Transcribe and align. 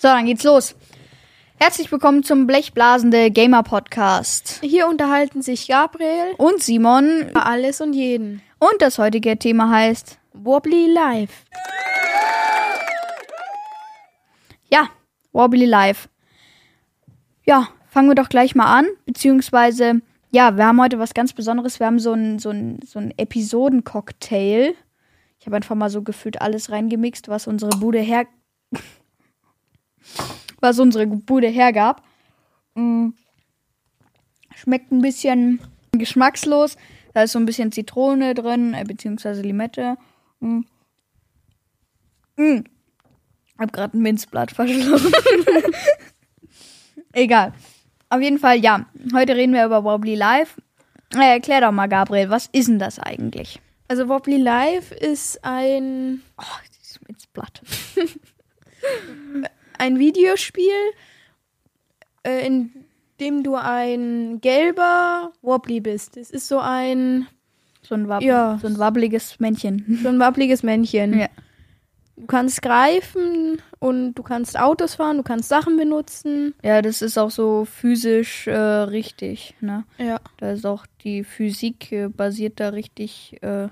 So, 0.00 0.08
dann 0.08 0.24
geht's 0.24 0.44
los. 0.44 0.74
Herzlich 1.58 1.92
willkommen 1.92 2.22
zum 2.22 2.46
Blechblasende 2.46 3.30
Gamer 3.30 3.62
Podcast. 3.62 4.58
Hier 4.62 4.88
unterhalten 4.88 5.42
sich 5.42 5.68
Gabriel 5.68 6.32
Und 6.38 6.62
Simon. 6.62 7.28
über 7.28 7.44
alles 7.44 7.82
und 7.82 7.92
jeden. 7.92 8.40
Und 8.58 8.80
das 8.80 8.96
heutige 8.96 9.38
Thema 9.38 9.68
heißt, 9.68 10.18
Wobbly 10.32 10.86
Live. 10.90 11.44
ja, 14.70 14.88
Wobbly 15.32 15.66
Live. 15.66 16.08
Ja, 17.44 17.68
fangen 17.90 18.08
wir 18.08 18.14
doch 18.14 18.30
gleich 18.30 18.54
mal 18.54 18.74
an. 18.74 18.86
Beziehungsweise, 19.04 20.00
ja, 20.30 20.56
wir 20.56 20.64
haben 20.64 20.80
heute 20.80 20.98
was 20.98 21.12
ganz 21.12 21.34
Besonderes. 21.34 21.78
Wir 21.78 21.86
haben 21.86 21.98
so 21.98 22.14
ein, 22.14 22.38
so 22.38 22.48
ein, 22.48 22.80
so 22.86 22.98
ein 23.00 23.12
Episodencocktail. 23.18 24.72
Ich 25.38 25.44
habe 25.44 25.56
einfach 25.56 25.76
mal 25.76 25.90
so 25.90 26.00
gefühlt 26.00 26.40
alles 26.40 26.70
reingemixt, 26.70 27.28
was 27.28 27.46
unsere 27.46 27.72
Bude 27.78 27.98
her. 28.00 28.24
was 30.60 30.78
unsere 30.78 31.06
Bude 31.06 31.48
hergab. 31.48 32.02
Mm. 32.74 33.10
Schmeckt 34.54 34.92
ein 34.92 35.00
bisschen 35.00 35.60
geschmackslos. 35.92 36.76
Da 37.14 37.22
ist 37.22 37.32
so 37.32 37.38
ein 37.38 37.46
bisschen 37.46 37.72
Zitrone 37.72 38.34
drin, 38.34 38.74
äh, 38.74 38.84
beziehungsweise 38.84 39.42
Limette. 39.42 39.96
Mm. 40.40 40.60
Mm. 42.36 42.64
Hab 43.58 43.72
gerade 43.72 43.96
ein 43.96 44.02
Minzblatt 44.02 44.52
verschluckt. 44.52 45.12
Egal. 47.12 47.52
Auf 48.08 48.20
jeden 48.20 48.38
Fall, 48.38 48.58
ja. 48.58 48.86
Heute 49.12 49.36
reden 49.36 49.52
wir 49.52 49.64
über 49.66 49.84
Wobbly 49.84 50.14
Live. 50.14 50.60
Äh, 51.14 51.34
erklär 51.34 51.60
doch 51.60 51.72
mal, 51.72 51.88
Gabriel, 51.88 52.30
was 52.30 52.48
ist 52.52 52.68
denn 52.68 52.78
das 52.78 52.98
eigentlich? 52.98 53.60
Also 53.88 54.08
Wobbly 54.08 54.36
Live 54.36 54.92
ist 54.92 55.44
ein, 55.44 56.22
Oh, 56.38 56.44
dieses 56.68 57.00
Minzblatt. 57.06 57.60
ein 59.80 59.98
Videospiel, 59.98 60.70
äh, 62.26 62.46
in 62.46 62.70
dem 63.18 63.42
du 63.42 63.54
ein 63.56 64.40
gelber 64.40 65.32
Wobbly 65.42 65.80
bist. 65.80 66.16
Es 66.16 66.30
ist 66.30 66.48
so 66.48 66.58
ein, 66.58 67.26
So 67.82 67.94
ein, 67.94 68.08
Wab 68.08 68.22
Ja. 68.22 68.58
so 68.60 68.66
ein 68.68 68.78
wabbeliges 68.78 69.40
Männchen. 69.40 69.98
so 70.02 70.08
ein 70.08 70.18
wabbliges 70.18 70.62
Männchen. 70.62 71.18
Ja. 71.18 71.28
Du 72.16 72.26
kannst 72.26 72.60
greifen 72.60 73.62
und 73.78 74.12
du 74.14 74.22
kannst 74.22 74.58
Autos 74.60 74.94
fahren, 74.96 75.16
du 75.16 75.22
kannst 75.22 75.48
Sachen 75.48 75.78
benutzen. 75.78 76.52
Ja, 76.62 76.82
das 76.82 77.00
ist 77.00 77.16
auch 77.18 77.30
so 77.30 77.64
physisch 77.64 78.46
äh, 78.46 78.52
richtig, 78.54 79.54
ne? 79.62 79.84
Ja. 79.96 80.20
Da 80.36 80.52
ist 80.52 80.66
auch 80.66 80.84
die 81.02 81.24
Physik 81.24 81.90
äh, 81.92 82.08
basiert 82.08 82.60
da 82.60 82.68
richtig, 82.70 83.38
äh, 83.42 83.68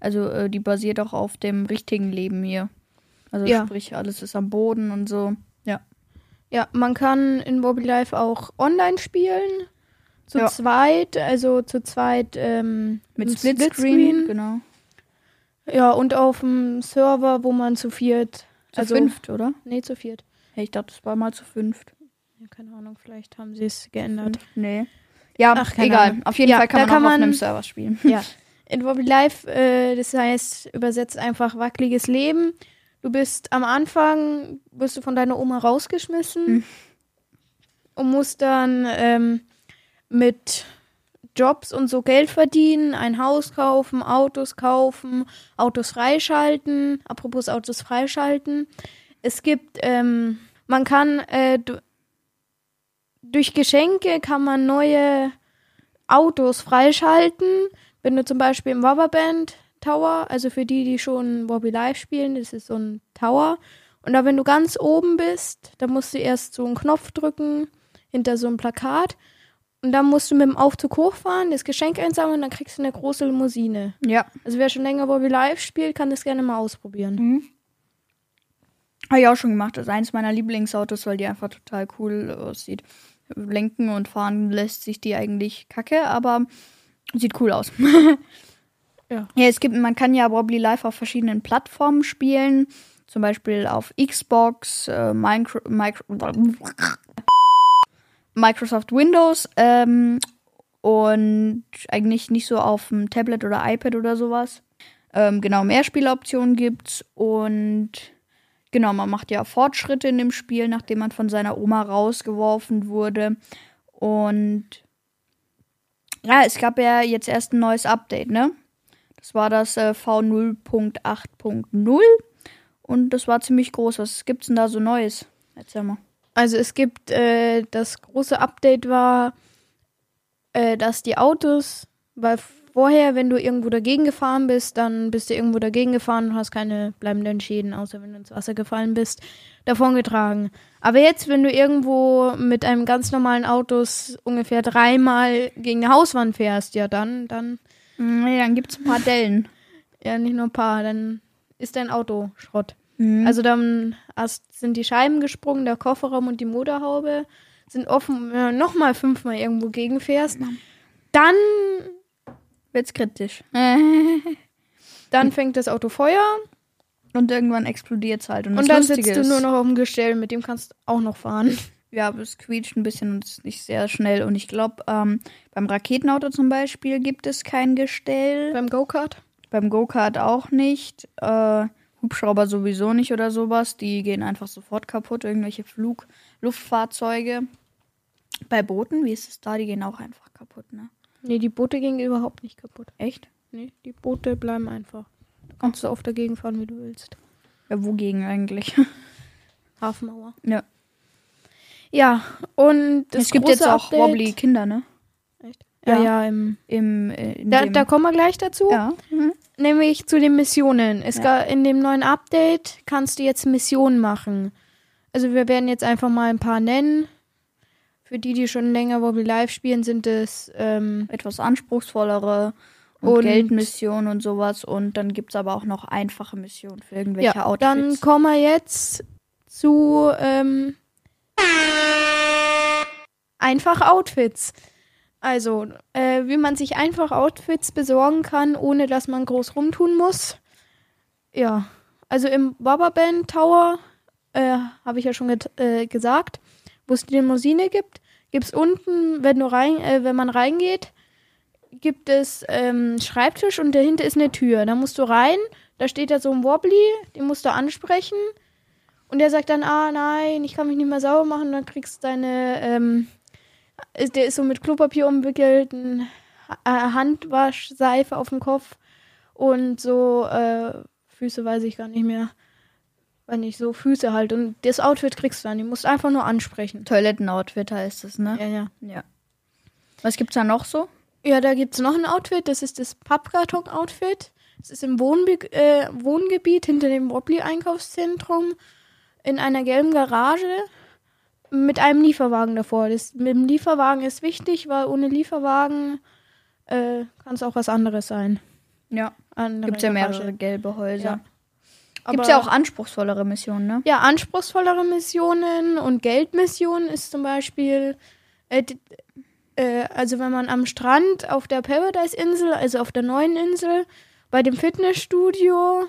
also 0.00 0.28
äh, 0.30 0.48
die 0.48 0.60
basiert 0.60 0.98
auch 1.00 1.12
auf 1.12 1.36
dem 1.36 1.66
richtigen 1.66 2.10
Leben 2.12 2.42
hier. 2.42 2.70
Also 3.34 3.46
Ja. 3.46 3.66
sprich, 3.66 3.96
alles 3.96 4.22
ist 4.22 4.36
am 4.36 4.48
Boden 4.48 4.90
und 4.92 5.08
so. 5.08 5.32
Ja. 5.64 5.80
Ja, 6.50 6.68
man 6.72 6.94
kann 6.94 7.40
in 7.40 7.62
Wobbly 7.64 7.84
Live 7.84 8.12
auch 8.12 8.50
online 8.58 8.98
spielen. 8.98 9.66
Zu 10.26 10.38
Ja. 10.38 10.46
zweit, 10.46 11.16
also 11.16 11.62
zu 11.62 11.82
zweit 11.82 12.36
ähm, 12.36 13.00
Mit 13.16 13.28
im 13.30 13.36
Splitscreen, 13.36 14.26
genau. 14.26 14.60
Ja, 15.70 15.90
und 15.90 16.14
auf 16.14 16.40
dem 16.40 16.80
Server, 16.82 17.42
wo 17.42 17.50
man 17.52 17.74
zu 17.76 17.90
viert. 17.90 18.46
Zu 18.72 18.80
also, 18.82 18.94
fünft, 18.94 19.28
oder? 19.30 19.52
Nee, 19.64 19.82
zu 19.82 19.96
viert. 19.96 20.24
Hey, 20.52 20.64
ich 20.64 20.70
dachte, 20.70 20.94
das 20.94 21.04
war 21.04 21.16
mal 21.16 21.32
zu 21.32 21.44
fünft. 21.44 21.92
Ja, 22.38 22.46
keine 22.48 22.72
Ahnung, 22.74 22.96
vielleicht 23.02 23.36
haben 23.38 23.54
sie 23.54 23.64
es 23.64 23.88
geändert. 23.90 24.38
Nee. 24.54 24.86
Ja, 25.38 25.54
Ach, 25.56 25.72
egal. 25.78 26.10
Ahnung. 26.10 26.22
Auf 26.26 26.38
jeden 26.38 26.50
Ja, 26.52 26.58
Fall 26.58 26.68
kann 26.68 26.80
man 26.82 26.88
kann 26.88 27.02
auch 27.02 27.06
auf 27.06 27.12
man- 27.12 27.22
einem 27.22 27.32
Server 27.32 27.62
spielen. 27.64 27.98
ja. 28.04 28.22
In 28.66 28.84
Wobbly 28.84 29.04
Live, 29.04 29.44
äh, 29.46 29.94
das 29.96 30.14
heißt, 30.14 30.70
übersetzt 30.74 31.18
einfach 31.18 31.56
wackeliges 31.58 32.06
Leben. 32.06 32.54
Du 33.04 33.10
bist 33.10 33.52
am 33.52 33.64
Anfang, 33.64 34.60
wirst 34.70 34.96
du 34.96 35.02
von 35.02 35.14
deiner 35.14 35.38
Oma 35.38 35.58
rausgeschmissen 35.58 36.46
Hm. 36.46 36.64
und 37.96 38.10
musst 38.10 38.40
dann 38.40 38.86
ähm, 38.88 39.42
mit 40.08 40.64
Jobs 41.36 41.74
und 41.74 41.88
so 41.88 42.00
Geld 42.00 42.30
verdienen, 42.30 42.94
ein 42.94 43.22
Haus 43.22 43.52
kaufen, 43.52 44.02
Autos 44.02 44.56
kaufen, 44.56 45.26
Autos 45.58 45.90
freischalten. 45.90 47.02
Apropos 47.04 47.50
Autos 47.50 47.82
freischalten. 47.82 48.68
Es 49.20 49.42
gibt, 49.42 49.80
ähm, 49.82 50.38
man 50.66 50.84
kann 50.84 51.18
äh, 51.28 51.58
du, 51.58 51.82
durch 53.20 53.52
Geschenke 53.52 54.18
kann 54.20 54.42
man 54.42 54.64
neue 54.64 55.30
Autos 56.06 56.62
freischalten. 56.62 57.68
Wenn 58.00 58.16
du 58.16 58.24
zum 58.24 58.38
Beispiel 58.38 58.72
im 58.72 58.82
Rubberband 58.82 59.58
Tower, 59.84 60.26
also 60.30 60.50
für 60.50 60.64
die, 60.64 60.84
die 60.84 60.98
schon 60.98 61.48
Wobby 61.48 61.70
Live 61.70 61.98
spielen, 61.98 62.34
das 62.34 62.52
ist 62.52 62.66
so 62.68 62.76
ein 62.76 63.00
Tower. 63.12 63.58
Und 64.02 64.12
da, 64.12 64.24
wenn 64.24 64.36
du 64.36 64.44
ganz 64.44 64.78
oben 64.78 65.16
bist, 65.16 65.72
da 65.78 65.86
musst 65.86 66.14
du 66.14 66.18
erst 66.18 66.54
so 66.54 66.64
einen 66.64 66.74
Knopf 66.74 67.10
drücken 67.12 67.68
hinter 68.10 68.36
so 68.36 68.46
einem 68.46 68.56
Plakat. 68.56 69.16
Und 69.82 69.92
dann 69.92 70.06
musst 70.06 70.30
du 70.30 70.34
mit 70.34 70.46
dem 70.46 70.56
Aufzug 70.56 70.96
hochfahren, 70.96 71.50
das 71.50 71.64
Geschenk 71.64 71.98
einsammeln 71.98 72.36
und 72.36 72.40
dann 72.40 72.50
kriegst 72.50 72.78
du 72.78 72.82
eine 72.82 72.92
große 72.92 73.26
Limousine. 73.26 73.92
Ja. 74.04 74.24
Also 74.42 74.58
wer 74.58 74.70
schon 74.70 74.82
länger 74.82 75.08
Wobby 75.08 75.28
Live 75.28 75.60
spielt, 75.60 75.94
kann 75.94 76.08
das 76.08 76.24
gerne 76.24 76.42
mal 76.42 76.56
ausprobieren. 76.56 77.16
Mhm. 77.16 77.42
Habe 79.10 79.20
ich 79.20 79.28
auch 79.28 79.36
schon 79.36 79.50
gemacht. 79.50 79.76
Das 79.76 79.82
ist 79.82 79.92
eins 79.92 80.14
meiner 80.14 80.32
Lieblingsautos, 80.32 81.04
weil 81.06 81.18
die 81.18 81.26
einfach 81.26 81.50
total 81.50 81.86
cool 81.98 82.30
aussieht. 82.30 82.82
Lenken 83.34 83.90
und 83.90 84.08
fahren 84.08 84.50
lässt 84.50 84.82
sich 84.82 85.00
die 85.00 85.14
eigentlich 85.14 85.68
kacke, 85.68 86.06
aber 86.06 86.46
sieht 87.12 87.38
cool 87.40 87.52
aus. 87.52 87.70
Ja. 89.14 89.28
Ja, 89.36 89.46
es 89.46 89.60
gibt, 89.60 89.76
man 89.76 89.94
kann 89.94 90.12
ja 90.14 90.30
Wobbly 90.30 90.58
Live 90.58 90.84
auf 90.84 90.96
verschiedenen 90.96 91.40
Plattformen 91.40 92.02
spielen. 92.02 92.66
Zum 93.06 93.22
Beispiel 93.22 93.68
auf 93.68 93.94
Xbox, 94.00 94.88
äh, 94.88 95.14
Minecra 95.14 95.60
Micro 95.68 96.04
Microsoft 98.34 98.90
Windows 98.90 99.48
ähm, 99.56 100.18
und 100.80 101.64
eigentlich 101.88 102.30
nicht 102.32 102.48
so 102.48 102.58
auf 102.58 102.88
dem 102.88 103.08
Tablet 103.08 103.44
oder 103.44 103.62
iPad 103.64 103.94
oder 103.94 104.16
sowas. 104.16 104.62
Ähm, 105.12 105.40
genau, 105.40 105.62
mehr 105.62 105.84
Spieloptionen 105.84 106.56
gibt's 106.56 107.04
und 107.14 107.92
genau, 108.72 108.92
man 108.92 109.08
macht 109.08 109.30
ja 109.30 109.44
Fortschritte 109.44 110.08
in 110.08 110.18
dem 110.18 110.32
Spiel, 110.32 110.66
nachdem 110.66 110.98
man 110.98 111.12
von 111.12 111.28
seiner 111.28 111.56
Oma 111.56 111.82
rausgeworfen 111.82 112.88
wurde. 112.88 113.36
Und 113.92 114.82
ja, 116.24 116.42
es 116.44 116.58
gab 116.58 116.80
ja 116.80 117.02
jetzt 117.02 117.28
erst 117.28 117.52
ein 117.52 117.60
neues 117.60 117.86
Update, 117.86 118.32
ne? 118.32 118.50
Das 119.24 119.34
war 119.34 119.48
das 119.48 119.78
äh, 119.78 119.92
V0.8.0 119.92 122.00
und 122.82 123.08
das 123.08 123.26
war 123.26 123.40
ziemlich 123.40 123.72
groß. 123.72 123.98
Was 123.98 124.26
gibt's 124.26 124.48
denn 124.48 124.56
da 124.56 124.68
so 124.68 124.80
Neues? 124.80 125.24
Erzähl 125.54 125.82
mal. 125.82 125.96
Also 126.34 126.58
es 126.58 126.74
gibt, 126.74 127.10
äh, 127.10 127.62
das 127.70 128.02
große 128.02 128.38
Update 128.38 128.86
war, 128.86 129.32
äh, 130.52 130.76
dass 130.76 131.02
die 131.02 131.16
Autos, 131.16 131.86
weil 132.14 132.36
vorher, 132.74 133.14
wenn 133.14 133.30
du 133.30 133.40
irgendwo 133.40 133.70
dagegen 133.70 134.04
gefahren 134.04 134.46
bist, 134.46 134.76
dann 134.76 135.10
bist 135.10 135.30
du 135.30 135.34
irgendwo 135.34 135.58
dagegen 135.58 135.92
gefahren 135.92 136.28
und 136.28 136.34
hast 136.34 136.50
keine 136.50 136.92
bleibenden 137.00 137.40
Schäden, 137.40 137.72
außer 137.72 138.02
wenn 138.02 138.12
du 138.12 138.18
ins 138.18 138.30
Wasser 138.30 138.52
gefallen 138.52 138.92
bist, 138.92 139.22
davongetragen. 139.64 140.50
Aber 140.82 140.98
jetzt, 140.98 141.28
wenn 141.28 141.42
du 141.42 141.50
irgendwo 141.50 142.34
mit 142.36 142.66
einem 142.66 142.84
ganz 142.84 143.10
normalen 143.10 143.46
Autos 143.46 144.18
ungefähr 144.24 144.60
dreimal 144.60 145.50
gegen 145.56 145.82
eine 145.82 145.94
Hauswand 145.94 146.36
fährst, 146.36 146.74
ja 146.74 146.88
dann, 146.88 147.26
dann, 147.26 147.58
Nee, 147.96 148.38
dann 148.38 148.54
gibt's 148.54 148.78
ein 148.78 148.84
paar 148.84 149.00
Dellen. 149.00 149.48
ja 150.02 150.18
nicht 150.18 150.34
nur 150.34 150.46
ein 150.46 150.52
paar, 150.52 150.82
dann 150.82 151.20
ist 151.58 151.76
dein 151.76 151.90
Auto 151.90 152.30
Schrott. 152.36 152.76
Mhm. 152.96 153.26
Also 153.26 153.42
dann 153.42 153.96
sind 154.50 154.76
die 154.76 154.84
Scheiben 154.84 155.20
gesprungen, 155.20 155.64
der 155.64 155.76
Kofferraum 155.76 156.28
und 156.28 156.40
die 156.40 156.44
Motorhaube 156.44 157.26
sind 157.68 157.88
offen, 157.88 158.32
wenn 158.32 158.52
du 158.52 158.58
nochmal 158.58 158.94
fünfmal 158.94 159.36
irgendwo 159.36 159.70
gegenfährst. 159.70 160.38
Dann, 161.12 161.34
wird's 162.72 162.92
kritisch. 162.92 163.42
dann 165.10 165.32
fängt 165.32 165.56
das 165.56 165.68
Auto 165.68 165.88
Feuer 165.88 166.22
Und 167.14 167.30
irgendwann 167.30 167.66
explodiert's 167.66 168.28
halt. 168.28 168.46
Und, 168.46 168.58
und 168.58 168.68
dann 168.68 168.78
Lustige 168.78 169.02
sitzt 169.02 169.24
du 169.24 169.28
nur 169.28 169.40
noch 169.40 169.54
auf 169.54 169.66
dem 169.66 169.74
Gestell, 169.74 170.14
mit 170.14 170.30
dem 170.30 170.42
kannst 170.42 170.72
du 170.72 170.76
auch 170.86 171.00
noch 171.00 171.16
fahren. 171.16 171.56
Ja, 171.94 172.08
aber 172.08 172.20
es 172.22 172.38
quietscht 172.38 172.76
ein 172.76 172.82
bisschen 172.82 173.12
und 173.12 173.24
ist 173.24 173.44
nicht 173.44 173.62
sehr 173.62 173.86
schnell. 173.86 174.24
Und 174.24 174.34
ich 174.34 174.48
glaube, 174.48 174.82
ähm, 174.88 175.20
beim 175.52 175.66
Raketenauto 175.66 176.30
zum 176.30 176.48
Beispiel 176.48 176.98
gibt 176.98 177.26
es 177.28 177.44
kein 177.44 177.76
Gestell. 177.76 178.52
Beim 178.52 178.68
Go-Kart. 178.68 179.22
Beim 179.50 179.70
Go-Kart 179.70 180.18
auch 180.18 180.50
nicht. 180.50 181.08
Äh, 181.22 181.66
Hubschrauber 182.02 182.48
sowieso 182.48 182.92
nicht 182.94 183.12
oder 183.12 183.30
sowas. 183.30 183.76
Die 183.76 184.02
gehen 184.02 184.24
einfach 184.24 184.48
sofort 184.48 184.88
kaputt. 184.88 185.22
Irgendwelche 185.22 185.62
Flug 185.62 186.08
Luftfahrzeuge. 186.40 187.42
Bei 188.48 188.64
Booten, 188.64 189.04
wie 189.04 189.12
ist 189.12 189.28
es 189.28 189.40
da? 189.40 189.56
Die 189.56 189.66
gehen 189.66 189.84
auch 189.84 190.00
einfach 190.00 190.34
kaputt, 190.34 190.72
ne? 190.72 190.88
Nee, 191.22 191.38
die 191.38 191.48
Boote 191.48 191.78
gingen 191.78 192.00
überhaupt 192.00 192.42
nicht 192.42 192.60
kaputt. 192.60 192.88
Echt? 192.98 193.28
Nee, 193.52 193.72
die 193.84 193.92
Boote 193.92 194.34
bleiben 194.34 194.68
einfach. 194.68 195.04
Da 195.48 195.54
kannst 195.60 195.84
du 195.84 195.88
oft 195.88 196.04
dagegen 196.04 196.34
fahren, 196.36 196.60
wie 196.60 196.66
du 196.66 196.76
willst. 196.76 197.16
Ja, 197.70 197.84
wogegen 197.84 198.24
eigentlich? 198.24 198.74
Hafenmauer. 199.80 200.34
ja. 200.42 200.64
Ja, 201.94 202.22
und 202.56 203.06
es 203.14 203.30
gibt 203.30 203.48
jetzt 203.48 203.66
auch 203.66 203.84
Update, 203.84 204.00
Wobbly 204.00 204.32
Kinder, 204.32 204.66
ne? 204.66 204.82
Echt? 205.42 205.62
Ja, 205.86 205.96
Ja. 205.98 206.02
ja, 206.02 206.24
im, 206.24 206.56
Im, 206.66 207.10
äh, 207.10 207.44
da, 207.44 207.66
da 207.66 207.84
kommen 207.84 208.02
wir 208.02 208.12
gleich 208.12 208.38
dazu. 208.38 208.68
ja. 208.70 208.92
Mhm. 209.10 209.32
Nämlich 209.56 210.06
zu 210.06 210.18
den 210.18 210.34
Missionen. 210.34 211.00
Es 211.02 211.18
Ja. 211.18 211.22
ga, 211.22 211.40
in 211.42 211.62
dem 211.62 211.78
neuen 211.78 212.02
Update 212.02 212.78
kannst 212.86 213.20
du 213.20 213.22
jetzt 213.22 213.46
Missionen 213.46 214.00
machen. 214.00 214.50
Also 215.12 215.32
wir 215.32 215.46
werden 215.46 215.68
jetzt 215.68 215.84
einfach 215.84 216.08
mal 216.08 216.28
ein 216.28 216.40
paar 216.40 216.58
nennen. 216.58 217.06
Für 218.02 218.18
die, 218.18 218.32
die 218.32 218.48
schon 218.48 218.72
länger 218.72 219.00
Wobbly 219.00 219.22
Live 219.22 219.50
spielen, 219.52 219.84
sind 219.84 220.08
es 220.08 220.50
ähm, 220.56 221.06
Etwas 221.08 221.38
anspruchsvollere 221.38 222.52
und, 223.00 223.08
Und- 223.12 223.22
Geldmissionen 223.22 224.08
und 224.08 224.22
sowas. 224.24 224.64
Und 224.64 224.96
dann 224.96 225.12
gibt 225.12 225.30
es 225.30 225.36
aber 225.36 225.54
auch 225.54 225.64
noch 225.64 225.84
einfache 225.84 226.36
Missionen 226.36 226.82
für 226.82 226.96
irgendwelche 226.96 227.36
ja, 227.36 227.46
Outfits. 227.46 227.60
dann 227.60 228.00
kommen 228.00 228.24
wir 228.24 228.40
jetzt 228.40 229.04
zu 229.46 230.10
ähm, 230.18 230.74
einfach 233.38 233.80
Outfits. 233.82 234.52
Also, 235.20 235.66
äh, 235.92 236.24
wie 236.26 236.36
man 236.36 236.56
sich 236.56 236.76
einfach 236.76 237.10
Outfits 237.10 237.72
besorgen 237.72 238.22
kann, 238.22 238.56
ohne 238.56 238.86
dass 238.86 239.08
man 239.08 239.24
groß 239.24 239.56
rumtun 239.56 239.96
muss. 239.96 240.36
Ja, 241.32 241.66
also 242.08 242.28
im 242.28 242.56
Baba-Band 242.58 243.30
Tower, 243.30 243.78
äh, 244.34 244.58
habe 244.84 244.98
ich 244.98 245.04
ja 245.04 245.14
schon 245.14 245.34
äh, 245.56 245.86
gesagt, 245.86 246.40
wo 246.86 246.94
es 246.94 247.06
die 247.06 247.14
Limousine 247.14 247.70
gibt, 247.70 248.00
gibt 248.30 248.44
es 248.44 248.52
unten, 248.52 249.22
wenn, 249.22 249.38
du 249.38 249.46
rein, 249.46 249.78
äh, 249.78 250.04
wenn 250.04 250.16
man 250.16 250.28
reingeht, 250.28 250.92
gibt 251.70 252.08
es 252.08 252.44
ähm, 252.48 252.98
Schreibtisch 253.00 253.58
und 253.58 253.72
dahinter 253.72 254.04
ist 254.04 254.16
eine 254.16 254.30
Tür. 254.30 254.66
Da 254.66 254.74
musst 254.74 254.98
du 254.98 255.04
rein, 255.04 255.38
da 255.78 255.88
steht 255.88 256.10
da 256.10 256.20
so 256.20 256.32
ein 256.32 256.44
Wobbly, 256.44 256.90
den 257.16 257.26
musst 257.26 257.44
du 257.44 257.50
ansprechen. 257.50 258.18
Und 259.08 259.18
der 259.18 259.30
sagt 259.30 259.48
dann, 259.50 259.62
ah 259.62 259.92
nein, 259.92 260.44
ich 260.44 260.54
kann 260.54 260.66
mich 260.66 260.76
nicht 260.76 260.88
mehr 260.88 261.00
sauber 261.00 261.24
machen. 261.24 261.46
Und 261.48 261.52
dann 261.52 261.66
kriegst 261.66 262.02
du 262.02 262.08
deine, 262.08 262.60
ähm, 262.62 263.08
ist- 263.96 264.16
der 264.16 264.26
ist 264.26 264.36
so 264.36 264.42
mit 264.42 264.62
Klopapier 264.62 265.06
umwickelt, 265.06 265.72
ein 265.72 266.08
äh, 266.64 266.70
Handwaschseife 266.70 268.16
auf 268.16 268.28
dem 268.30 268.40
Kopf 268.40 268.76
und 269.34 269.80
so 269.80 270.24
äh, 270.26 270.72
Füße 271.08 271.44
weiß 271.44 271.62
ich 271.64 271.76
gar 271.76 271.88
nicht 271.88 272.04
mehr. 272.04 272.30
Weil 273.26 273.38
nicht 273.38 273.56
so 273.56 273.72
Füße 273.72 274.12
halt. 274.12 274.32
Und 274.34 274.54
das 274.62 274.80
Outfit 274.80 275.16
kriegst 275.16 275.42
du 275.44 275.48
dann. 275.48 275.56
Die 275.58 275.64
musst 275.64 275.84
du 275.84 275.88
einfach 275.88 276.10
nur 276.10 276.24
ansprechen. 276.24 276.84
Toilettenoutfit 276.84 277.72
heißt 277.72 278.04
es, 278.04 278.18
ne? 278.18 278.36
Ja, 278.38 278.46
ja. 278.46 278.66
Ja. 278.82 279.04
Was 280.02 280.16
gibt's 280.16 280.34
da 280.34 280.44
noch 280.44 280.66
so? 280.66 280.88
Ja, 281.24 281.40
da 281.40 281.54
gibt's 281.54 281.78
noch 281.78 281.94
ein 281.94 282.04
Outfit. 282.04 282.48
Das 282.48 282.62
ist 282.62 282.78
das 282.78 282.94
Pappkarton-Outfit. 282.96 284.30
Es 284.60 284.70
ist 284.70 284.84
im 284.84 285.00
Wohnbe 285.00 285.32
äh, 285.52 285.88
Wohngebiet 285.92 286.66
hinter 286.66 286.88
dem 286.88 287.10
Wobbly-Einkaufszentrum 287.10 288.54
in 289.24 289.38
einer 289.38 289.64
gelben 289.64 289.92
Garage 289.92 290.46
mit 291.50 291.78
einem 291.80 292.02
Lieferwagen 292.02 292.54
davor. 292.54 292.88
Das 292.88 293.14
mit 293.14 293.28
dem 293.28 293.46
Lieferwagen 293.46 294.04
ist 294.04 294.22
wichtig, 294.22 294.68
weil 294.68 294.86
ohne 294.86 295.08
Lieferwagen 295.08 296.00
äh, 296.66 297.04
kann 297.22 297.34
es 297.34 297.42
auch 297.42 297.54
was 297.56 297.68
anderes 297.68 298.06
sein. 298.06 298.38
Ja. 298.90 299.12
Andere 299.34 299.70
Gibt's 299.72 299.82
ja 299.82 299.90
mehrere 299.90 300.32
gelbe 300.32 300.76
Häuser. 300.76 301.04
Ja. 301.04 301.20
Gibt's 302.12 302.28
Aber- 302.28 302.28
ja 302.28 302.38
auch 302.38 302.46
anspruchsvollere 302.48 303.24
Missionen, 303.24 303.66
ne? 303.66 303.82
Ja, 303.84 303.98
anspruchsvollere 303.98 304.84
Missionen 304.84 305.78
und 305.78 306.02
Geldmissionen 306.02 306.88
ist 306.88 307.10
zum 307.10 307.22
Beispiel, 307.22 307.96
äh, 308.50 308.62
äh, 309.56 309.84
also 309.94 310.18
wenn 310.18 310.30
man 310.30 310.48
am 310.48 310.66
Strand 310.66 311.30
auf 311.30 311.48
der 311.48 311.62
Paradise-Insel, 311.62 312.52
also 312.52 312.78
auf 312.78 312.92
der 312.92 313.02
neuen 313.02 313.36
Insel, 313.36 313.86
bei 314.30 314.42
dem 314.42 314.54
Fitnessstudio, 314.54 315.86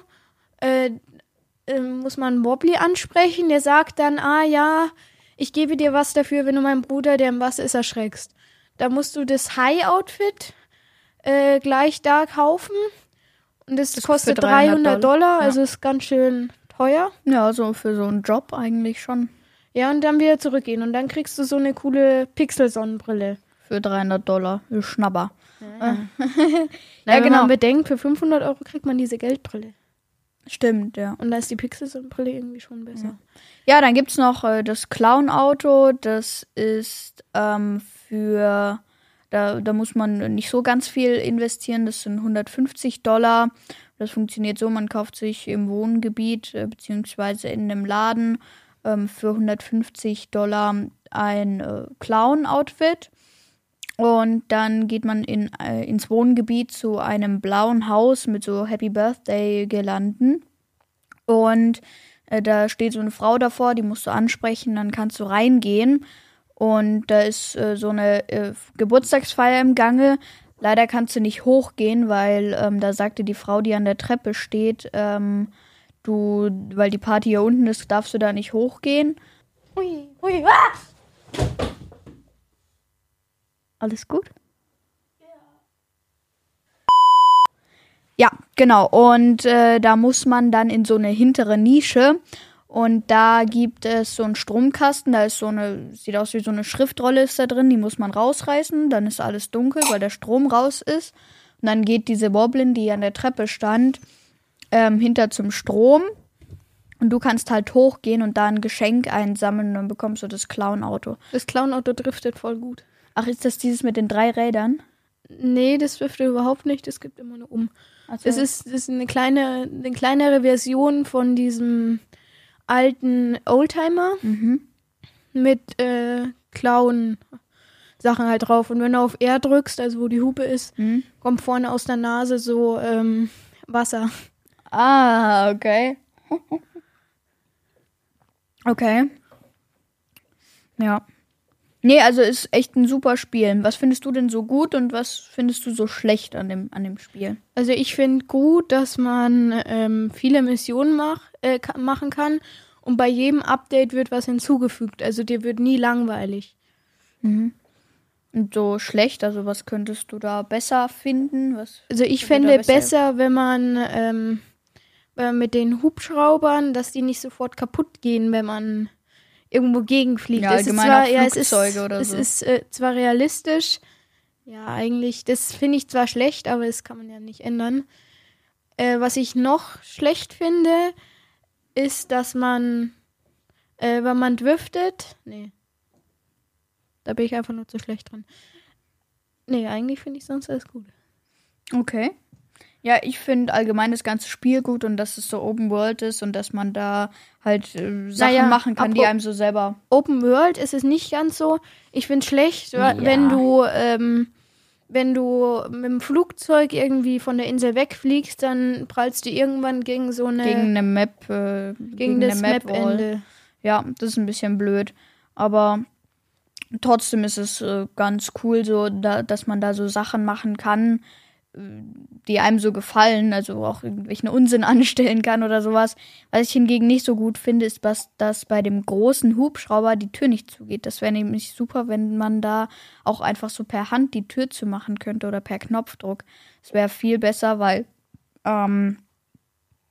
äh, 1.65 1.73
äh, 1.73 1.79
muss 1.79 2.17
man 2.17 2.44
Wobbly 2.44 2.75
ansprechen. 2.77 3.50
Der 3.50 3.62
sagt 3.62 4.00
dann, 4.00 4.19
ah 4.19 4.44
ja, 4.44 4.89
ich 5.38 5.53
gebe 5.53 5.77
dir 5.77 5.94
was 5.94 6.13
dafür, 6.13 6.45
wenn 6.45 6.56
du 6.56 6.62
meinen 6.62 6.81
Bruder, 6.81 7.17
der 7.17 7.29
im 7.29 7.39
Wasser 7.39 7.63
ist, 7.63 7.75
erschreckst. 7.75 8.33
Da 8.77 8.89
musst 8.89 9.15
du 9.15 9.25
das 9.25 9.57
High-Outfit 9.57 10.53
äh, 11.23 11.59
gleich 11.59 12.01
da 12.01 12.25
kaufen. 12.25 12.75
Und 13.67 13.77
das, 13.77 13.94
Das 13.94 14.03
kostet 14.06 14.35
für 14.35 14.41
300 14.41 14.85
300 14.85 15.03
Dollar, 15.03 15.17
Dollar, 15.17 15.41
ja. 15.41 15.45
also 15.45 15.62
ist 15.62 15.81
ganz 15.81 16.03
schön 16.03 16.51
teuer. 16.77 17.12
Ja, 17.23 17.51
so 17.53 17.73
für 17.73 17.95
so 17.95 18.03
einen 18.03 18.21
Job 18.21 18.53
eigentlich 18.53 19.01
schon. 19.01 19.29
Ja, 19.73 19.91
und 19.91 20.01
dann 20.01 20.19
wieder 20.19 20.39
zurückgehen. 20.39 20.81
Und 20.83 20.94
dann 20.94 21.07
kriegst 21.07 21.38
du 21.38 21.44
so 21.44 21.57
eine 21.57 21.73
coole 21.73 22.27
Pixel-Sonnenbrille. 22.27 23.38
Für 23.67 23.81
300 23.81 24.27
Dollar. 24.27 24.62
Für 24.69 24.83
Schnapper. 24.83 25.31
Ja, 25.59 25.88
Ja, 25.88 25.97
wenn 27.06 27.23
genau. 27.23 27.38
man 27.39 27.47
bedenkt, 27.47 27.88
für 27.88 27.97
500 27.97 28.44
Euro 28.44 28.57
kriegt 28.63 28.85
man 28.85 28.97
diese 28.97 29.17
Geldbrille. 29.17 29.73
Stimmt, 30.47 30.97
ja. 30.97 31.15
Und 31.18 31.31
da 31.31 31.38
ist 31.38 31.50
die 31.50 31.56
Pixel-Sonnenbrille 31.56 32.31
irgendwie 32.31 32.59
schon 32.59 32.86
besser. 32.86 33.18
Ja, 33.65 33.81
dann 33.81 33.95
gibt's 33.95 34.18
noch 34.18 34.44
äh, 34.44 34.63
das 34.63 34.89
Clown-Auto. 34.89 35.94
Das 35.94 36.45
ist 36.56 37.24
ähm, 37.33 37.81
für. 38.07 38.80
Da, 39.31 39.59
da 39.59 39.74
muss 39.74 39.95
man 39.95 40.36
nicht 40.36 40.50
so 40.50 40.62
ganz 40.62 40.88
viel 40.88 41.15
investieren. 41.15 41.86
Das 41.86 42.03
sind 42.03 42.19
150 42.19 43.01
Dollar. 43.01 43.50
Das 43.97 44.12
funktioniert 44.12 44.59
so: 44.59 44.69
man 44.69 44.88
kauft 44.88 45.15
sich 45.15 45.47
im 45.47 45.68
Wohngebiet 45.68 46.53
äh, 46.53 46.68
beziehungsweise 46.68 47.48
in 47.48 47.71
einem 47.71 47.86
Laden 47.86 48.38
ähm, 48.83 49.07
für 49.09 49.31
150 49.31 50.30
Dollar 50.30 50.75
ein 51.09 51.59
äh, 51.59 51.86
Clown-Outfit. 52.00 53.09
Und 53.97 54.44
dann 54.50 54.88
geht 54.88 55.06
man 55.06 55.24
in, 55.24 55.50
äh, 55.62 55.83
ins 55.86 56.09
Wohngebiet 56.09 56.71
zu 56.71 56.97
einem 56.97 57.39
blauen 57.39 57.88
Haus 57.88 58.27
mit 58.27 58.44
so 58.44 58.65
Happy 58.65 58.89
Birthday-Girlanden. 58.89 60.44
Und 61.25 61.81
äh, 62.25 62.42
da 62.42 62.68
steht 62.69 62.94
so 62.94 63.00
eine 63.00 63.12
Frau 63.12 63.38
davor, 63.38 63.74
die 63.75 63.81
musst 63.81 64.06
du 64.07 64.12
ansprechen, 64.12 64.75
dann 64.75 64.92
kannst 64.92 65.19
du 65.19 65.24
reingehen. 65.24 66.06
Und 66.56 67.06
da 67.07 67.21
ist 67.21 67.56
äh, 67.56 67.75
so 67.77 67.89
eine 67.89 68.27
äh, 68.30 68.53
Geburtstagsfeier 68.77 69.62
im 69.62 69.75
Gange. 69.75 70.18
Leider 70.59 70.88
kannst 70.88 71.15
du 71.15 71.19
nicht 71.19 71.45
hochgehen, 71.45 72.07
weil 72.07 72.57
ähm, 72.59 72.80
da 72.80 72.94
sagte 72.94 73.24
die 73.24 73.33
Frau, 73.33 73.62
die 73.62 73.75
an 73.75 73.86
der 73.86 73.98
Treppe 73.98 74.33
steht, 74.33 74.89
ähm, 74.94 75.50
du, 76.03 76.50
weil 76.74 76.89
die 76.89 76.98
Party 76.98 77.30
hier 77.30 77.44
unten 77.44 77.68
ist, 77.68 77.91
darfst 77.91 78.13
du 78.13 78.18
da 78.18 78.31
nicht 78.31 78.53
hochgehen. 78.53 79.15
Hui, 79.75 80.07
hui, 80.21 80.45
ah! 80.45 81.65
Alles 83.85 84.07
gut? 84.07 84.31
Ja, 88.17 88.31
genau. 88.55 88.87
Und 88.89 89.45
äh, 89.45 89.79
da 89.79 89.95
muss 89.95 90.25
man 90.25 90.49
dann 90.49 90.71
in 90.71 90.85
so 90.85 90.95
eine 90.95 91.09
hintere 91.09 91.55
Nische. 91.55 92.19
Und 92.67 93.11
da 93.11 93.43
gibt 93.43 93.85
es 93.85 94.15
so 94.15 94.23
einen 94.23 94.33
Stromkasten. 94.33 95.13
Da 95.13 95.25
ist 95.25 95.37
so 95.37 95.45
eine, 95.45 95.93
sieht 95.93 96.17
aus 96.17 96.33
wie 96.33 96.39
so 96.39 96.49
eine 96.49 96.63
Schriftrolle 96.63 97.21
ist 97.21 97.37
da 97.37 97.45
drin. 97.45 97.69
Die 97.69 97.77
muss 97.77 97.99
man 97.99 98.09
rausreißen. 98.09 98.89
Dann 98.89 99.05
ist 99.05 99.21
alles 99.21 99.51
dunkel, 99.51 99.83
weil 99.91 99.99
der 99.99 100.09
Strom 100.09 100.47
raus 100.47 100.81
ist. 100.81 101.13
Und 101.61 101.67
dann 101.67 101.85
geht 101.85 102.07
diese 102.07 102.33
Woblin, 102.33 102.73
die 102.73 102.89
an 102.89 103.01
der 103.01 103.13
Treppe 103.13 103.47
stand, 103.47 103.99
ähm, 104.71 104.99
hinter 104.99 105.29
zum 105.29 105.51
Strom. 105.51 106.01
Und 107.05 107.11
du 107.11 107.19
kannst 107.19 107.51
halt 107.51 107.75
hochgehen 107.75 108.23
und 108.23 108.35
da 108.35 108.47
ein 108.47 108.61
Geschenk 108.61 109.13
einsammeln. 109.13 109.67
Und 109.69 109.73
dann 109.75 109.87
bekommst 109.87 110.23
du 110.23 110.27
das 110.27 110.47
Clown-Auto. 110.47 111.17
Das 111.31 111.45
Clown-Auto 111.45 111.93
driftet 111.93 112.39
voll 112.39 112.57
gut. 112.57 112.83
Ach, 113.13 113.27
ist 113.27 113.45
das 113.45 113.59
dieses 113.59 113.83
mit 113.83 113.95
den 113.95 114.07
drei 114.07 114.31
Rädern? 114.31 114.81
Nee, 115.29 115.77
das 115.77 116.00
driftet 116.00 116.27
überhaupt 116.29 116.65
nicht. 116.65 116.88
Das 116.88 117.00
gibt 117.00 117.19
immer 117.19 117.38
nur 117.38 117.51
um. 117.51 117.69
Also, 118.07 118.24
Das 118.25 118.38
ist, 118.38 118.65
ist 118.65 118.89
eine, 118.89 119.05
kleine, 119.05 119.69
eine 119.71 119.91
kleinere 119.91 120.41
Version 120.41 121.05
von 121.05 121.35
diesem 121.35 122.00
alten 122.65 123.38
Oldtimer 123.45 124.13
Mhm. 124.24 124.62
mit 125.33 125.79
äh, 125.79 126.24
Clown-Sachen 126.51 128.25
halt 128.27 128.47
drauf. 128.47 128.69
Und 128.71 128.79
wenn 128.81 128.93
du 128.93 129.00
auf 129.00 129.15
R 129.19 129.38
drückst, 129.39 129.79
also 129.79 130.00
wo 130.00 130.07
die 130.07 130.21
Hupe 130.21 130.43
ist, 130.43 130.77
Mhm. 130.79 131.03
kommt 131.19 131.41
vorne 131.41 131.71
aus 131.71 131.83
der 131.83 131.97
Nase 131.97 132.39
so 132.39 132.79
ähm, 132.79 133.29
Wasser. 133.67 134.09
Ah, 134.71 135.51
okay. 135.51 135.97
Okay. 138.65 139.10
Ja. 140.77 141.05
Nee, 141.81 142.00
also 142.01 142.22
ist 142.22 142.50
echt 142.51 142.75
ein 142.75 142.88
super 142.88 143.15
Spiel. 143.15 143.60
Was 143.63 143.75
findest 143.75 144.05
du 144.05 144.12
denn 144.12 144.27
so 144.29 144.43
gut 144.43 144.74
und 144.74 144.91
was 144.91 145.17
findest 145.19 145.65
du 145.67 145.72
so 145.75 145.86
schlecht 145.86 146.36
an 146.36 146.50
dem, 146.50 146.67
an 146.72 146.84
dem 146.84 146.98
Spiel? 146.98 147.38
Also 147.53 147.72
ich 147.74 147.93
finde 147.93 148.25
gut, 148.25 148.72
dass 148.72 148.98
man 148.98 149.53
ähm, 149.67 150.10
viele 150.12 150.41
Missionen 150.41 150.95
mach, 150.95 151.22
äh, 151.43 151.60
machen 151.77 152.10
kann 152.10 152.39
und 152.81 152.98
bei 152.98 153.07
jedem 153.07 153.41
Update 153.43 153.93
wird 153.93 154.10
was 154.10 154.25
hinzugefügt. 154.25 155.03
Also 155.03 155.24
dir 155.24 155.43
wird 155.43 155.60
nie 155.60 155.77
langweilig. 155.77 156.55
Und 157.22 158.53
so 158.53 158.77
schlecht, 158.79 159.24
also 159.24 159.45
was 159.45 159.65
könntest 159.65 160.12
du 160.12 160.19
da 160.19 160.41
besser 160.41 160.89
finden? 160.89 161.55
Was 161.55 161.81
Also 161.89 162.03
ich 162.03 162.25
fände 162.25 162.57
besser- 162.57 162.74
besser, 162.74 163.17
wenn 163.17 163.34
man 163.34 163.77
ähm, 163.91 164.39
äh, 165.17 165.31
mit 165.31 165.53
den 165.53 165.81
Hubschraubern, 165.81 166.74
dass 166.74 166.91
die 166.91 167.01
nicht 167.01 167.22
sofort 167.22 167.57
kaputt 167.57 168.01
gehen, 168.01 168.31
wenn 168.31 168.45
man 168.45 168.89
irgendwo 169.50 169.81
gegenfliegt. 169.81 170.43
Ja, 170.43 170.55
Es 170.55 170.67
ist 170.67 170.75
zwar, 170.75 171.07
ja, 171.07 171.24
es 171.24 171.36
ist, 171.36 171.53
oder 171.53 172.00
es 172.00 172.12
so. 172.12 172.17
ist 172.17 172.43
äh, 172.43 172.65
zwar 172.69 172.93
realistisch, 172.93 173.79
ja 174.43 174.65
eigentlich, 174.67 175.24
das 175.24 175.53
finde 175.53 175.77
ich 175.77 175.89
zwar 175.89 176.07
schlecht, 176.07 176.48
aber 176.48 176.65
das 176.65 176.84
kann 176.84 176.98
man 176.98 177.10
ja 177.10 177.19
nicht 177.19 177.41
ändern. 177.41 177.86
Äh, 178.77 179.00
was 179.00 179.15
ich 179.15 179.36
noch 179.36 179.81
schlecht 179.84 180.34
finde, 180.34 180.93
ist, 181.75 182.12
dass 182.12 182.36
man, 182.36 182.93
äh, 183.77 184.03
wenn 184.03 184.17
man 184.17 184.36
driftet, 184.38 185.15
nee, 185.25 185.51
da 187.03 187.13
bin 187.13 187.25
ich 187.25 187.36
einfach 187.36 187.53
nur 187.53 187.67
zu 187.67 187.79
schlecht 187.79 188.12
dran. 188.12 188.25
Nee, 189.48 189.67
eigentlich 189.67 190.00
finde 190.00 190.17
ich 190.17 190.25
sonst 190.25 190.50
alles 190.50 190.67
gut. 190.67 190.86
Okay. 191.74 192.12
Ja, 192.88 192.98
ich 193.01 193.18
finde 193.18 193.51
allgemein 193.51 193.89
das 193.89 194.04
ganze 194.04 194.30
Spiel 194.30 194.62
gut 194.62 194.84
und 194.84 194.96
dass 194.98 195.18
es 195.18 195.27
so 195.27 195.42
Open 195.42 195.72
World 195.72 196.04
ist 196.04 196.22
und 196.22 196.34
dass 196.34 196.54
man 196.54 196.72
da 196.72 197.10
halt 197.44 197.74
äh, 197.74 198.12
Sachen 198.12 198.34
Naja, 198.36 198.46
machen 198.46 198.75
kann, 198.75 198.94
die 198.94 199.04
einem 199.04 199.20
so 199.20 199.32
selber. 199.32 199.74
Open 199.89 200.22
World 200.22 200.60
ist 200.60 200.75
es 200.75 200.84
nicht 200.84 201.10
ganz 201.12 201.36
so. 201.39 201.58
Ich 201.92 202.06
finde 202.06 202.24
schlecht, 202.24 202.74
wa- 202.74 202.92
Ja. 202.94 202.98
wenn 203.04 203.30
du 203.30 203.63
ähm, 203.74 204.27
wenn 204.88 205.15
du 205.15 205.62
mit 205.72 205.86
dem 205.86 206.00
Flugzeug 206.00 206.74
irgendwie 206.74 207.20
von 207.20 207.38
der 207.38 207.48
Insel 207.48 207.74
wegfliegst, 207.74 208.44
dann 208.44 208.86
prallst 208.88 209.25
du 209.25 209.32
irgendwann 209.32 209.82
gegen 209.84 210.12
so 210.12 210.27
eine 210.27 210.44
Gegen 210.44 210.60
eine 210.77 210.84
Map, 210.84 211.27
äh, 211.27 211.74
gegen 211.96 212.22
das 212.22 212.34
eine 212.44 212.54
Map-Wall. 212.54 212.74
Map-Ende. 212.98 213.22
Ja, 213.63 213.84
das 213.98 214.10
ist 214.10 214.18
ein 214.18 214.27
bisschen 214.27 214.60
blöd. 214.60 214.94
Aber 215.34 215.80
trotzdem 216.82 217.24
ist 217.24 217.39
es 217.39 217.62
äh, 217.62 217.88
ganz 217.96 218.32
cool, 218.44 218.63
so, 218.63 218.89
da, 218.89 219.24
dass 219.24 219.48
man 219.48 219.60
da 219.60 219.74
so 219.74 219.88
Sachen 219.88 220.24
machen 220.24 220.58
kann, 220.58 221.01
die 222.27 222.39
einem 222.39 222.59
so 222.59 222.71
gefallen, 222.71 223.33
also 223.33 223.63
auch 223.65 223.83
irgendwelchen 223.83 224.29
Unsinn 224.29 224.63
anstellen 224.65 225.21
kann 225.21 225.43
oder 225.43 225.62
sowas. 225.62 225.95
Was 226.31 226.41
ich 226.41 226.51
hingegen 226.51 226.88
nicht 226.88 227.05
so 227.05 227.15
gut 227.15 227.38
finde, 227.38 227.65
ist, 227.65 227.85
dass, 227.85 228.09
dass 228.17 228.45
bei 228.45 228.62
dem 228.62 228.85
großen 228.85 229.38
Hubschrauber 229.38 229.95
die 229.95 230.12
Tür 230.12 230.27
nicht 230.27 230.51
zugeht. 230.51 230.85
Das 230.85 231.01
wäre 231.01 231.12
nämlich 231.12 231.53
super, 231.53 231.88
wenn 231.88 232.17
man 232.17 232.41
da 232.41 232.67
auch 233.03 233.21
einfach 233.21 233.50
so 233.50 233.63
per 233.63 233.91
Hand 233.91 234.13
die 234.13 234.27
Tür 234.27 234.50
zu 234.50 234.65
machen 234.65 235.00
könnte 235.00 235.27
oder 235.27 235.41
per 235.41 235.59
Knopfdruck. 235.59 236.24
Das 236.62 236.74
wäre 236.74 236.89
viel 236.89 237.19
besser, 237.19 237.59
weil 237.59 237.85
ähm, 238.43 238.97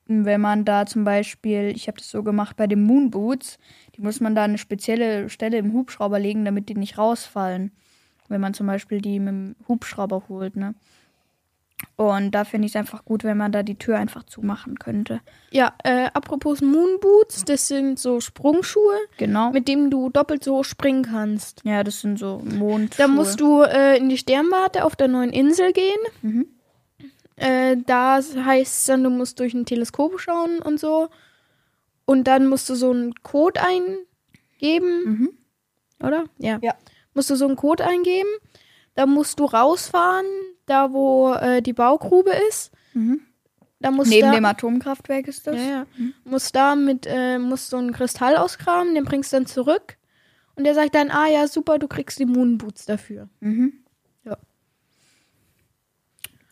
wenn 0.07 0.41
man 0.41 0.65
da 0.65 0.85
zum 0.85 1.05
Beispiel, 1.05 1.73
ich 1.75 1.89
habe 1.89 1.99
das 1.99 2.11
so 2.11 2.23
gemacht 2.23 2.57
bei 2.57 2.67
den 2.67 2.83
Moonboots, 2.83 3.59
die 3.97 4.03
muss 4.03 4.21
man 4.21 4.35
da 4.35 4.45
eine 4.45 4.59
spezielle 4.59 5.31
Stelle 5.31 5.57
im 5.57 5.73
Hubschrauber 5.73 6.19
legen, 6.19 6.45
damit 6.45 6.69
die 6.69 6.75
nicht 6.75 6.99
rausfallen. 6.99 7.73
Wenn 8.29 8.41
man 8.41 8.55
zum 8.55 8.67
Beispiel 8.67 9.01
die 9.01 9.19
mit 9.19 9.29
dem 9.29 9.57
Hubschrauber 9.67 10.25
holt, 10.29 10.57
ne? 10.57 10.75
Und 11.97 12.33
da 12.33 12.45
finde 12.45 12.67
ich 12.67 12.73
es 12.73 12.77
einfach 12.77 13.05
gut, 13.05 13.25
wenn 13.25 13.37
man 13.37 13.53
da 13.53 13.63
die 13.63 13.77
Tür 13.79 13.97
einfach 13.99 14.25
zumachen 14.25 14.79
könnte. 14.79 15.21
Ja, 15.51 15.75
äh, 15.85 16.09
apropos 16.13 16.61
Moonboots, 16.61 17.45
das 17.45 17.69
sind 17.69 17.99
so 17.99 18.21
Sprungschuhe, 18.21 18.97
Genau. 19.19 19.51
mit 19.51 19.69
denen 19.69 19.91
du 19.91 20.11
doppelt 20.11 20.43
so 20.45 20.57
hoch 20.59 20.65
springen 20.65 21.05
kannst. 21.05 21.61
ja, 21.65 21.85
das 21.85 22.01
sind 22.01 22.19
so 22.19 22.41
Mond. 22.45 22.99
Da 22.99 23.07
musst 23.09 23.41
du 23.41 23.63
äh, 23.63 23.97
in 23.99 24.09
die 24.09 24.19
Sternwarte 24.19 24.85
auf 24.85 24.97
der 24.97 25.09
neuen 25.09 25.31
Insel 25.31 25.73
gehen. 25.73 26.01
Mhm. 26.23 26.47
Äh, 27.37 27.77
da 27.87 28.17
heißt 28.17 28.79
es 28.81 28.85
dann, 28.87 29.03
du 29.05 29.11
musst 29.11 29.41
durch 29.41 29.55
ein 29.55 29.67
Teleskop 29.67 30.21
schauen 30.21 30.61
und 30.61 30.79
so. 30.79 31.09
Und 32.07 32.25
dann 32.25 32.47
musst 32.47 32.69
du 32.69 32.75
so 32.75 32.91
einen 32.91 33.15
Code 33.23 33.61
eingeben. 33.61 35.05
Mhm. 35.05 35.31
Oder? 36.03 36.25
Ja. 36.39 36.59
Ja. 36.63 36.75
Musst 37.15 37.31
du 37.31 37.37
so 37.37 37.47
einen 37.47 37.57
Code 37.57 37.85
eingeben. 37.87 38.29
Da 38.95 39.07
musst 39.07 39.41
du 39.41 39.45
rausfahren, 39.47 40.27
da 40.67 40.93
wo 40.93 41.33
äh, 41.33 41.63
die 41.63 41.73
Baugrube 41.73 42.33
ist. 42.49 42.73
Mhm. 42.93 43.21
Da 43.81 43.91
musst 43.91 44.11
Neben 44.11 44.29
da, 44.29 44.35
dem 44.35 44.45
Atomkraftwerk 44.45 45.29
ist 45.29 45.47
das. 45.47 45.57
ja, 45.57 45.63
ja. 45.63 45.87
Musst 46.25 46.57
da 46.57 46.75
mit, 46.75 47.07
äh, 47.07 47.39
musst 47.39 47.69
so 47.69 47.77
einen 47.77 47.93
Kristall 47.93 48.37
ausgraben, 48.37 48.95
den 48.95 49.05
bringst 49.05 49.33
du 49.33 49.37
dann 49.37 49.47
zurück. 49.47 49.99
Und 50.55 50.65
der 50.65 50.75
sagt 50.75 50.95
dann, 50.95 51.11
ah 51.11 51.27
ja, 51.27 51.47
super, 51.49 51.79
du 51.79 51.89
kriegst 51.89 52.19
die 52.19 52.27
Moonboots 52.27 52.87
dafür. 52.87 53.29
Mhm. 53.41 53.75
Ja. 54.25 54.39